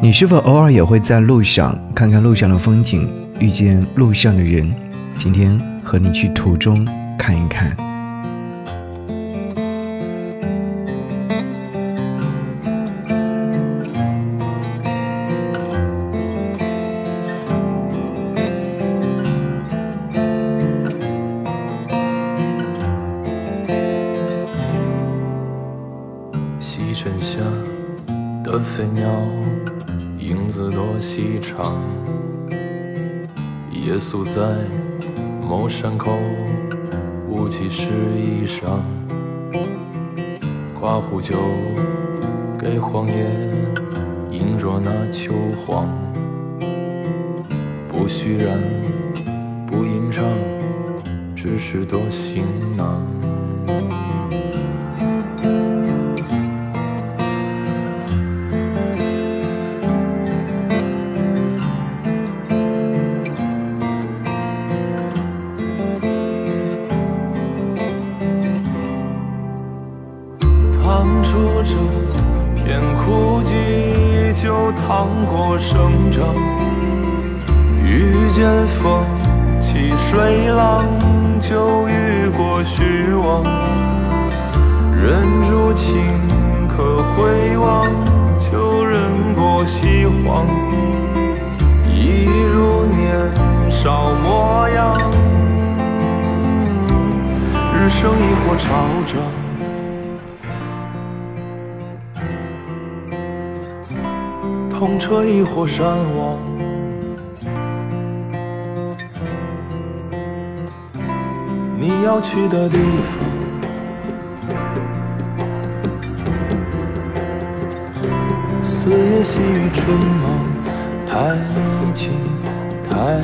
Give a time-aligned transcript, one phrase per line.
[0.00, 3.10] 你是否偶尔也会在路上看看路上的风景，
[3.40, 4.72] 遇见路上的人？
[5.16, 6.86] 今天和你去途中
[7.18, 7.87] 看一看。
[38.78, 40.78] 衣裳。
[40.78, 41.36] 刮胡酒
[42.58, 43.26] 给荒野，
[44.30, 45.88] 饮着那秋黄。
[47.88, 48.58] 不虚然，
[49.66, 50.24] 不吟唱，
[51.34, 52.44] 只是多行
[52.76, 53.02] 囊。
[80.10, 80.86] 水浪，
[81.38, 83.44] 就遇过虚妄。
[84.96, 86.00] 忍住情
[86.66, 87.90] 可回望，
[88.40, 88.98] 就忍
[89.34, 90.46] 过西荒。
[91.94, 94.98] 一如年少模样，
[97.74, 98.66] 日升亦或潮
[99.04, 99.20] 涨。
[104.70, 105.86] 痛彻一或山
[106.16, 106.38] 亡，
[111.80, 113.20] 你要去的地方。
[118.60, 120.40] 四野细雨春忙，
[121.06, 121.38] 太
[121.94, 122.10] 急
[122.90, 123.22] 太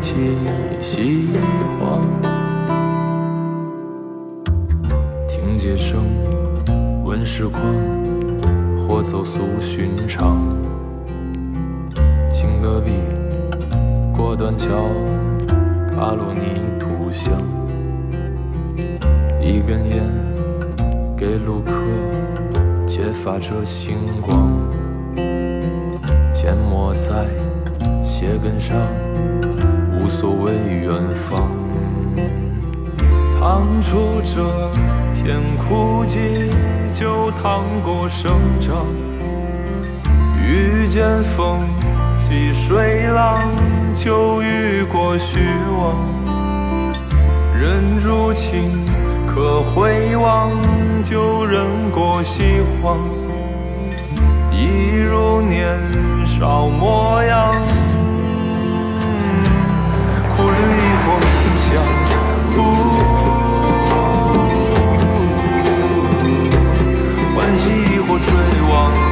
[0.00, 0.36] 急
[0.80, 1.28] 西
[1.78, 2.02] 荒。
[5.28, 6.02] 听街声，
[7.04, 7.62] 闻时况，
[8.84, 10.44] 或走俗寻常。
[12.60, 12.92] 隔壁
[14.16, 14.68] 过断桥，
[15.90, 17.32] 踏落泥土香。
[19.42, 20.08] 一根烟
[21.16, 21.72] 给路客，
[22.86, 24.52] 揭发着星光。
[26.32, 27.26] 缄默在
[28.04, 28.76] 鞋跟上，
[29.98, 31.50] 无所谓远方。
[33.38, 34.70] 趟出这
[35.12, 36.48] 片枯寂，
[36.94, 38.86] 就趟过生长。
[40.40, 41.66] 遇见风。
[42.16, 43.50] 细水浪，
[43.92, 45.40] 就遇过虚
[45.76, 45.96] 妄；
[47.52, 48.70] 忍住情，
[49.42, 50.52] 可回望，
[51.02, 52.96] 旧人过西荒。
[54.52, 55.76] 一如年
[56.24, 57.52] 少模样，
[60.36, 61.26] 苦旅亦或迷
[61.56, 61.66] 香，
[67.34, 68.30] 欢喜亦或追
[68.70, 69.11] 望。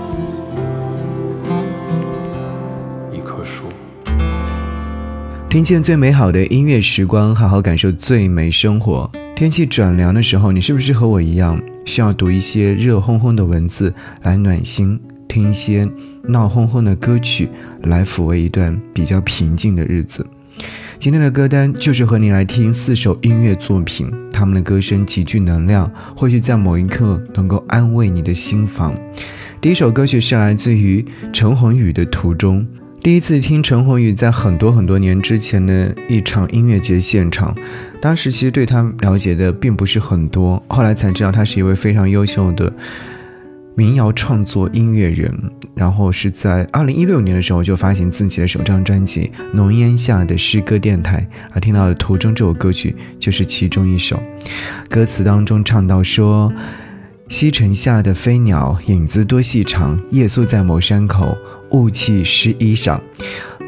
[5.51, 9.11] 听见最美好的音乐时光，好好感受最美生活。
[9.35, 15.85] 天气转凉的时候，你是不是和我一样，需要读一些热烘烘的文字来暖心，听一些
[16.23, 17.49] 闹哄哄的歌曲
[17.83, 20.25] 来抚慰一段比较平静的日子？
[20.97, 28.95] 今天的歌单就是和你来听四首音乐作品，他们的歌声极具能量，或许在某一刻能够安慰你的心房。
[29.59, 32.61] 第一首歌曲是来自于陈鸿宇的《途中》。
[33.03, 37.55] 第一次听陈鸿宇在很多很多年之前的一场音乐节现场，
[37.99, 42.71] 当时其实对他了解的并不是很多，后来才知道他是一位非常优秀的
[43.73, 45.33] 民谣创作音乐人。
[45.73, 54.21] 然后是在二零一六年的时候就发行自己的首张专辑《浓烟下的诗歌电台》，而听到的《途中》这首歌曲就是其中一首。
[54.89, 56.53] 歌词当中唱到说。
[57.31, 61.33] 西城下的飞鸟，影子多细长，夜宿在某山口，
[61.69, 62.99] 雾气湿衣裳。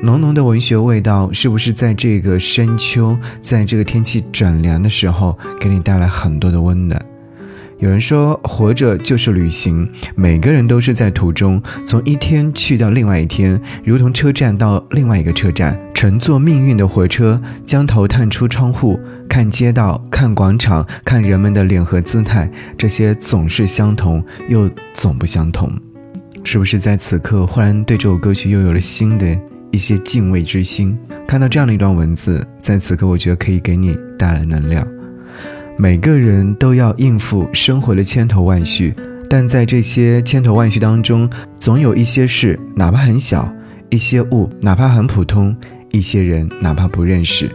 [0.04, 7.02] 浓浓的文学味道，是不是在这个深秋，在这个天气转凉的时候，给你带来很多的温暖？
[7.80, 25.72] 有人说，活着就是旅行，每个人都是在途中，从一天去到另外一天，如同车站到另外一个车站，乘坐命运的火车，将头探出窗户，看街道，看广场，看人们的脸和姿态，这些总是相同，又总不相同。
[26.44, 29.38] 是不是在此刻，忽然对这首歌曲又有了新的？
[29.72, 30.96] 一些敬畏之心，
[31.28, 34.88] 看到这样的一段文字，在此刻，我觉得可以给你带来能量。
[35.76, 38.94] 每个人都要应付生活的千头万绪，
[39.28, 41.28] 但在这些千头万绪当中，
[41.60, 43.52] 总有一些事，哪怕很小；
[43.90, 45.56] 一些物，哪怕很普通；
[45.92, 47.50] 一些人，哪怕不认识，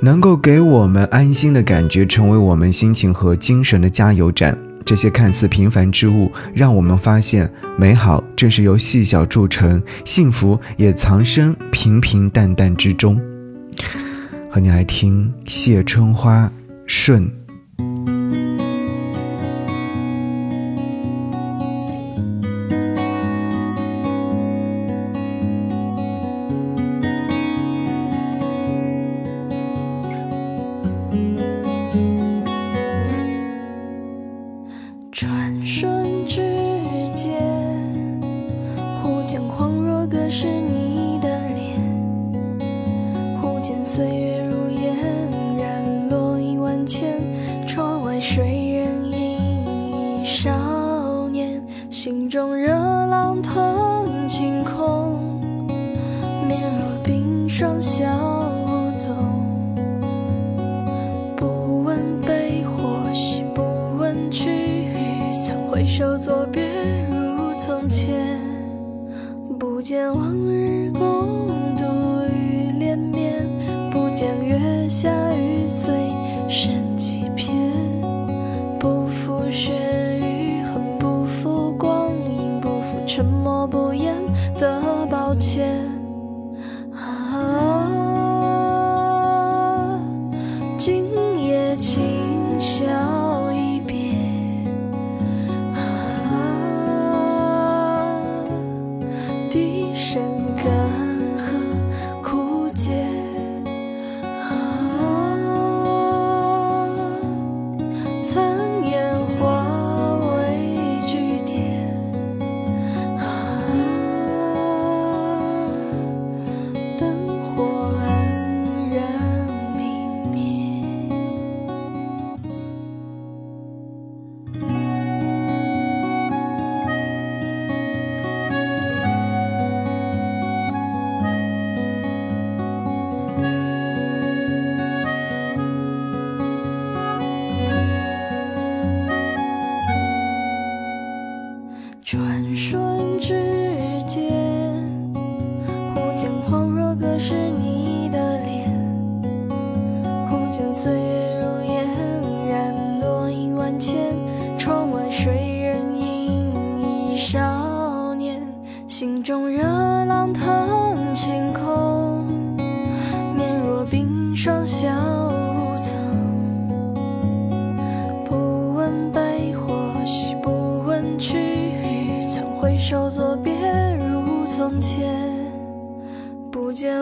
[0.00, 4.56] 能够给我们安心的感觉，成为我们心情和精神的加油站。
[4.84, 13.20] 这些看似平凡之物，让我们发现美好正是由细小铸成，幸福也藏身平平淡淡之中。
[14.50, 16.50] 和你来听谢春花
[16.90, 17.39] 顺。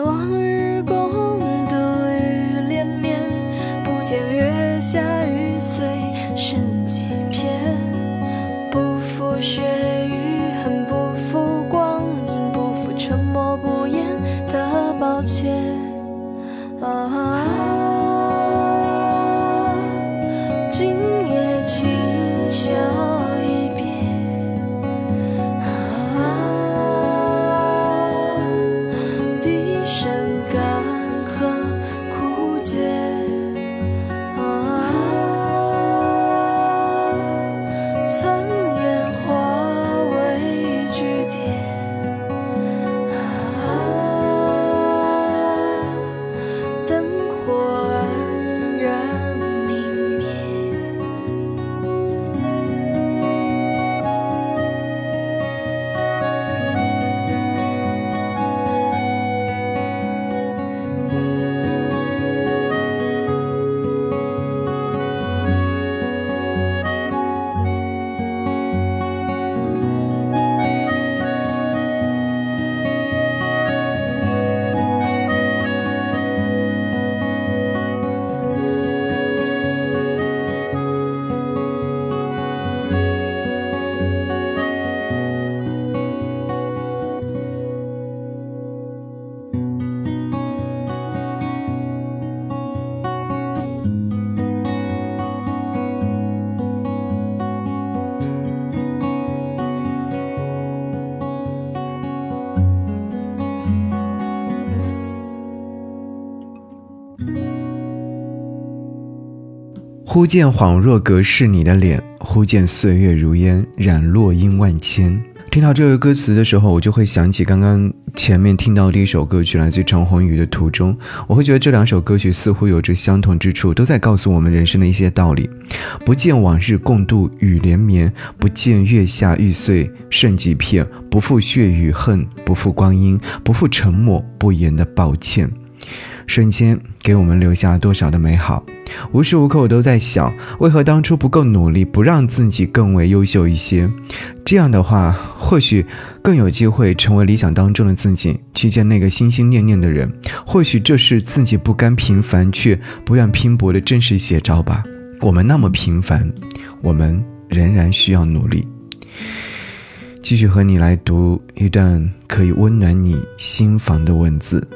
[0.09, 1.75] 往日共度
[2.09, 3.19] 雨连绵，
[3.83, 5.85] 不见月下雨碎
[110.19, 115.17] 忽见恍若隔世你的脸，忽见岁月如烟，染落英万千。
[115.49, 120.93] 听到这个歌词的时候，我就会想起刚刚前面听到的一首歌曲，来自陈鸿宇的《途中》。
[121.25, 125.49] 我会觉得这两首歌曲似乎有着相同之处，都在告诉我们人生的一些道理。
[126.05, 135.49] 不见往日共度雨连绵，不见月下玉碎剩几片，不负血与恨，不负光阴，不负沉默不言的抱歉。
[136.29, 138.63] 瞬间给我们留下多少的美好。
[139.11, 143.89] 无时无刻我都在想，为何当初不够努力，不让自己更为优秀一些？
[144.45, 145.83] 这样的话，或许
[146.21, 150.11] 更有机会成为理想当中的自己，去见那个心心念念的人。
[150.45, 154.83] 或许这是自己不甘平凡却不愿拼搏的真实写照吧。
[155.21, 156.31] 我们那么平凡，
[156.83, 158.67] 我们仍然需要努力。
[160.21, 164.67] 继续和你来读一段可以温暖你心房的文字。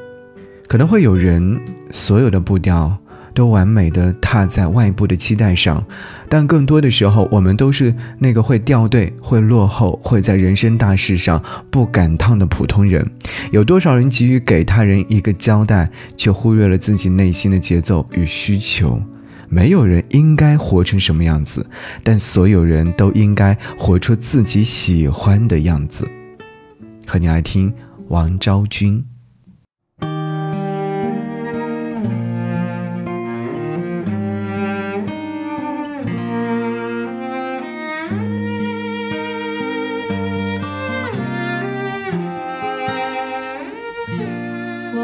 [0.73, 1.61] 可能会有人，
[1.91, 2.97] 所有的步调
[3.35, 5.85] 都完美的踏在外部的期待上，
[6.27, 11.39] 但更多的时候，我们都是那个会掉队、会落后、会在人生大事上
[11.69, 13.07] 不赶趟的普通人。
[13.51, 15.87] 有多少人急于给他人一个交代，
[16.17, 18.99] 却忽略了自己内心的节奏与需求？
[19.49, 21.63] 没有人应该活成什么样子，
[22.01, 26.09] 但所有人都应该活出自己喜欢的样子。
[27.05, 27.71] 和你来听
[28.07, 29.05] 王昭君。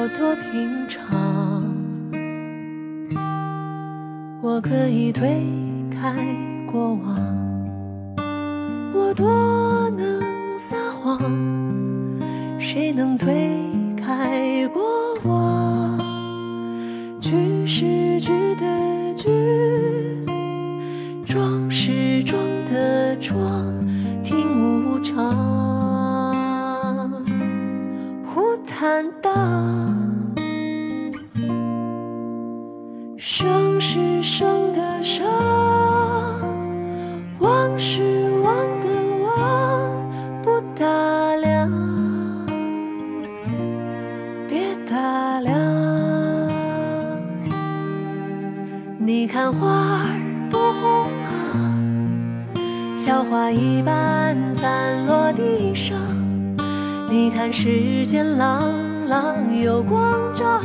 [0.01, 1.03] 我多平常，
[4.41, 5.45] 我可以推
[5.91, 6.25] 开
[6.71, 7.17] 过往，
[8.93, 11.19] 我多能撒谎，
[57.39, 58.73] 看世间朗
[59.07, 60.59] 朗有光照。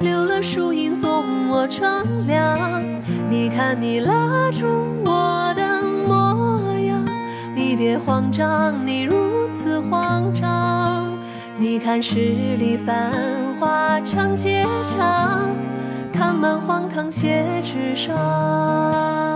[0.00, 2.82] 留了树荫送我乘凉，
[3.30, 4.66] 你看你拉住
[5.04, 7.06] 我的模样，
[7.54, 9.14] 你别慌张，你如
[9.54, 11.16] 此慌张。
[11.56, 13.12] 你看十里繁
[13.60, 15.48] 华长街长，
[16.12, 19.27] 看满荒唐写纸上。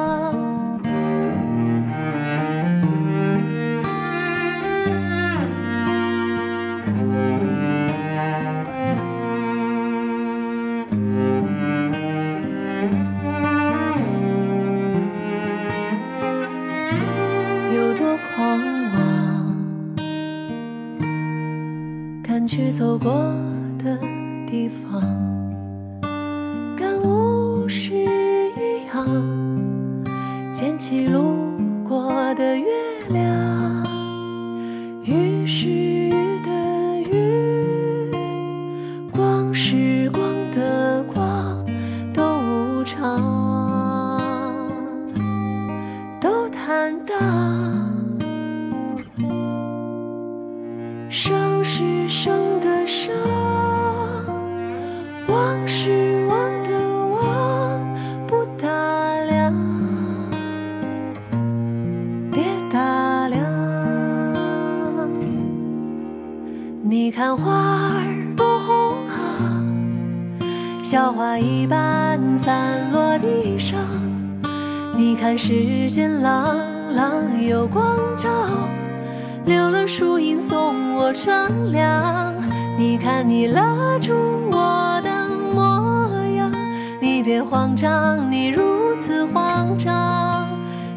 [79.45, 82.35] 留了树荫送我乘凉，
[82.79, 84.13] 你看你拉住
[84.51, 86.53] 我的模样，
[87.01, 90.49] 你别慌张，你如此慌张。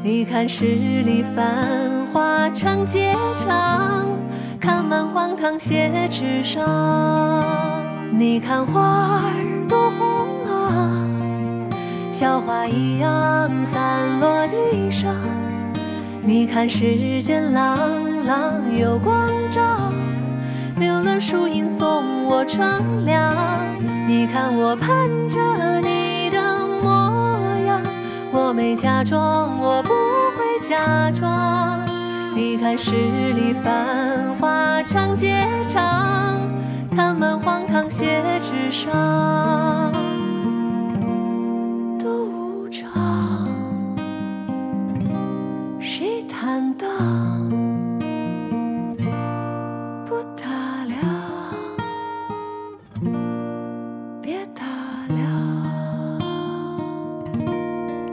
[0.03, 4.07] 你看十里繁华长街长，
[4.59, 6.63] 看满荒唐写纸上。
[8.11, 10.93] 你看花儿多红啊，
[12.13, 15.15] 小花一样散落地上。
[16.23, 17.51] 你看世间
[18.25, 18.55] 朗。
[18.77, 19.61] 有光照，
[20.77, 23.33] 留了树荫送我乘凉。
[24.05, 27.81] 你看我盼着你的模样，
[28.33, 29.89] 我没假装，我不
[30.37, 31.79] 会假装。
[32.35, 32.91] 你看十
[33.31, 36.41] 里繁华长街长，
[36.93, 38.91] 看满荒唐写纸上。
[41.97, 43.47] 多无常，
[45.79, 46.89] 谁坦荡？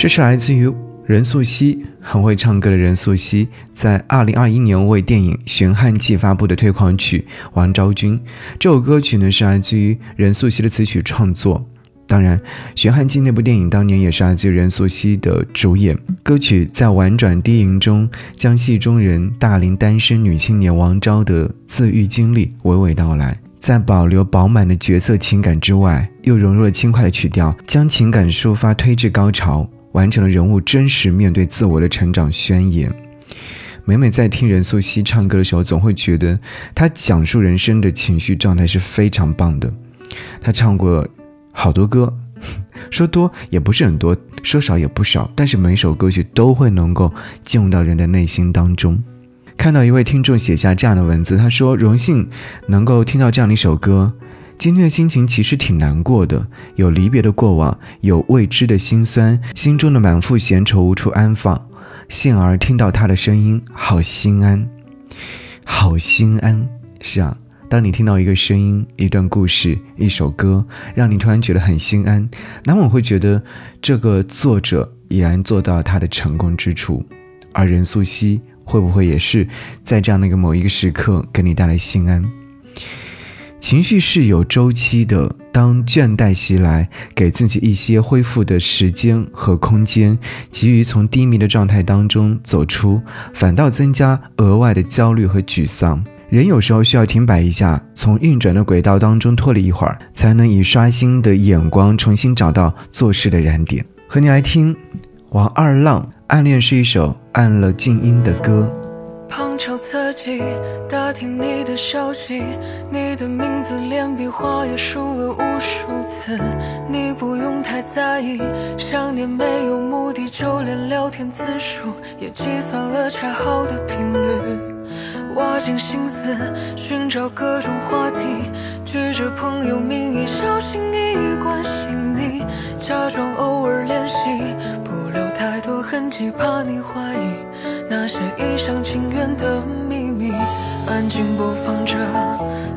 [0.03, 0.69] 这是来自于
[1.07, 8.19] 任素汐，很会唱歌的任素汐，在二零二一年为电影《寻汉记》发布的推广曲《王昭君》。
[8.59, 11.65] 这首歌曲呢是来自于任素汐的词曲创作。
[12.09, 12.37] 当然，
[12.75, 15.97] 《寻汉记》那部电影当年也是来自于任素汐的主演。
[16.25, 23.39] 歌曲在婉转低吟中，将戏中人大龄单身女青年王昭的自愈经历娓娓道来。
[23.61, 32.93] 在保留饱满的角色情感之外，又融入了轻快的曲调，将情感抒发推至高潮，完成了人物真实面对自我的成长宣言。
[33.85, 36.39] 每每在听任素汐唱歌的时候，总会觉得
[36.75, 39.73] 她讲述人生的情绪状态是非常棒的。
[40.41, 41.07] 她唱过
[41.53, 42.17] 好多歌，
[42.91, 49.03] 说多也不是很多，说少也不少，但是每首歌曲都会能够进入到人的内心当中。
[49.57, 52.29] 看到一位听众写下这样的文字，他说：“荣幸
[52.69, 54.13] 能够听到这样的一首歌。
[54.63, 56.47] 今天的心情其实挺难过的，
[56.77, 61.69] 有离别的过往，有未知的心酸，心中的满腹闲愁无处安放。
[62.09, 64.71] 幸而听到他的声音，好心安，
[65.65, 66.69] 好心安。
[67.01, 67.37] 是啊，
[67.69, 72.31] 当你听到一个声音、一段故事、一首歌，让你突然觉得很心安，
[72.63, 73.43] 那么我会觉得
[73.81, 77.05] 这个作者已然做到了他的成功之处，
[77.53, 79.47] 而任素汐。”会不会也是
[79.83, 82.25] 在这样的一个某一个时刻给你带来心安？
[83.63, 90.19] 情绪是有周期的，当倦怠袭来，给自己一些恢复的时间和空间，
[90.51, 93.01] 急于从低迷的状态当中走出，
[93.33, 96.05] 反倒增加额外的焦虑和沮丧。
[96.29, 103.85] 人有时候需要停摆一下，从运转的轨道当中脱离一会儿，才能以刷新的眼光重新找到做事的燃点。
[104.09, 104.77] 和你来听
[105.31, 108.69] 王二浪，《暗恋》是一首按了静音的歌。
[109.29, 109.57] 旁
[110.23, 110.41] 敲侧击
[110.89, 112.43] 打听你的消息，
[112.91, 116.39] 你的名字连笔画也数了无数次，
[116.89, 118.41] 你不用太在意，
[118.79, 126.37] 想念没有目的，就连聊天次数也计算了恰好的频率，挖尽心思
[126.77, 128.19] 寻找各种话题，
[128.85, 132.45] 举着朋友名义小心翼翼关心你，
[132.79, 134.15] 假装偶尔联系，
[134.85, 137.35] 不留太多痕迹，怕你怀疑。
[137.91, 139.82] 那些一厢情愿的秘密，
[141.13, 141.95] 安静播放着，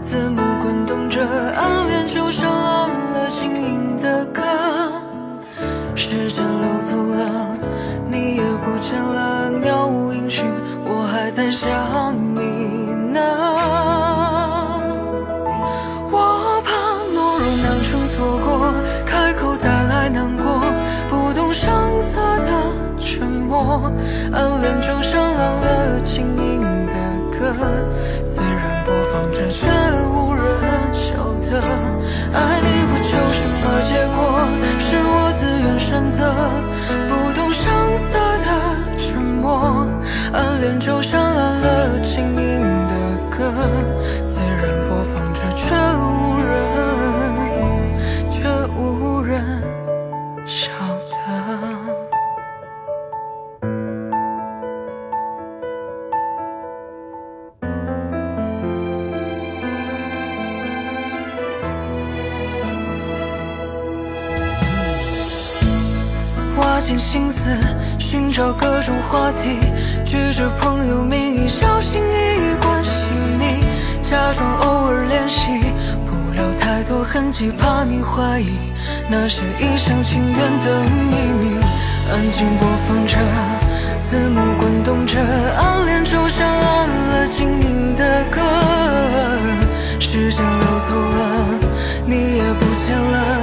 [0.03, 1.21] 字幕滚动着，
[1.55, 4.41] 暗恋就像按了静音的歌。
[5.95, 7.57] 时间流走了，
[8.11, 10.43] 你也不见了，杳无音讯，
[10.83, 12.41] 我还在想你
[13.13, 13.21] 呢。
[16.11, 16.75] 我怕
[17.15, 18.73] 懦弱酿成错过，
[19.05, 20.59] 开口带来难过，
[21.07, 21.71] 不动声
[22.11, 22.51] 色的
[22.99, 23.89] 沉默，
[24.33, 24.81] 暗恋
[32.35, 32.74] 爱
[75.25, 75.47] 关系，
[76.05, 78.59] 不留太多痕迹，怕你怀疑
[79.09, 81.57] 那些一厢情愿的秘密。
[82.11, 83.17] 安静播放着，
[84.07, 85.17] 字幕滚动着，
[85.57, 88.39] 暗恋就像按了静音的歌。
[89.99, 91.59] 时间流走了，
[92.05, 93.34] 你也不见了。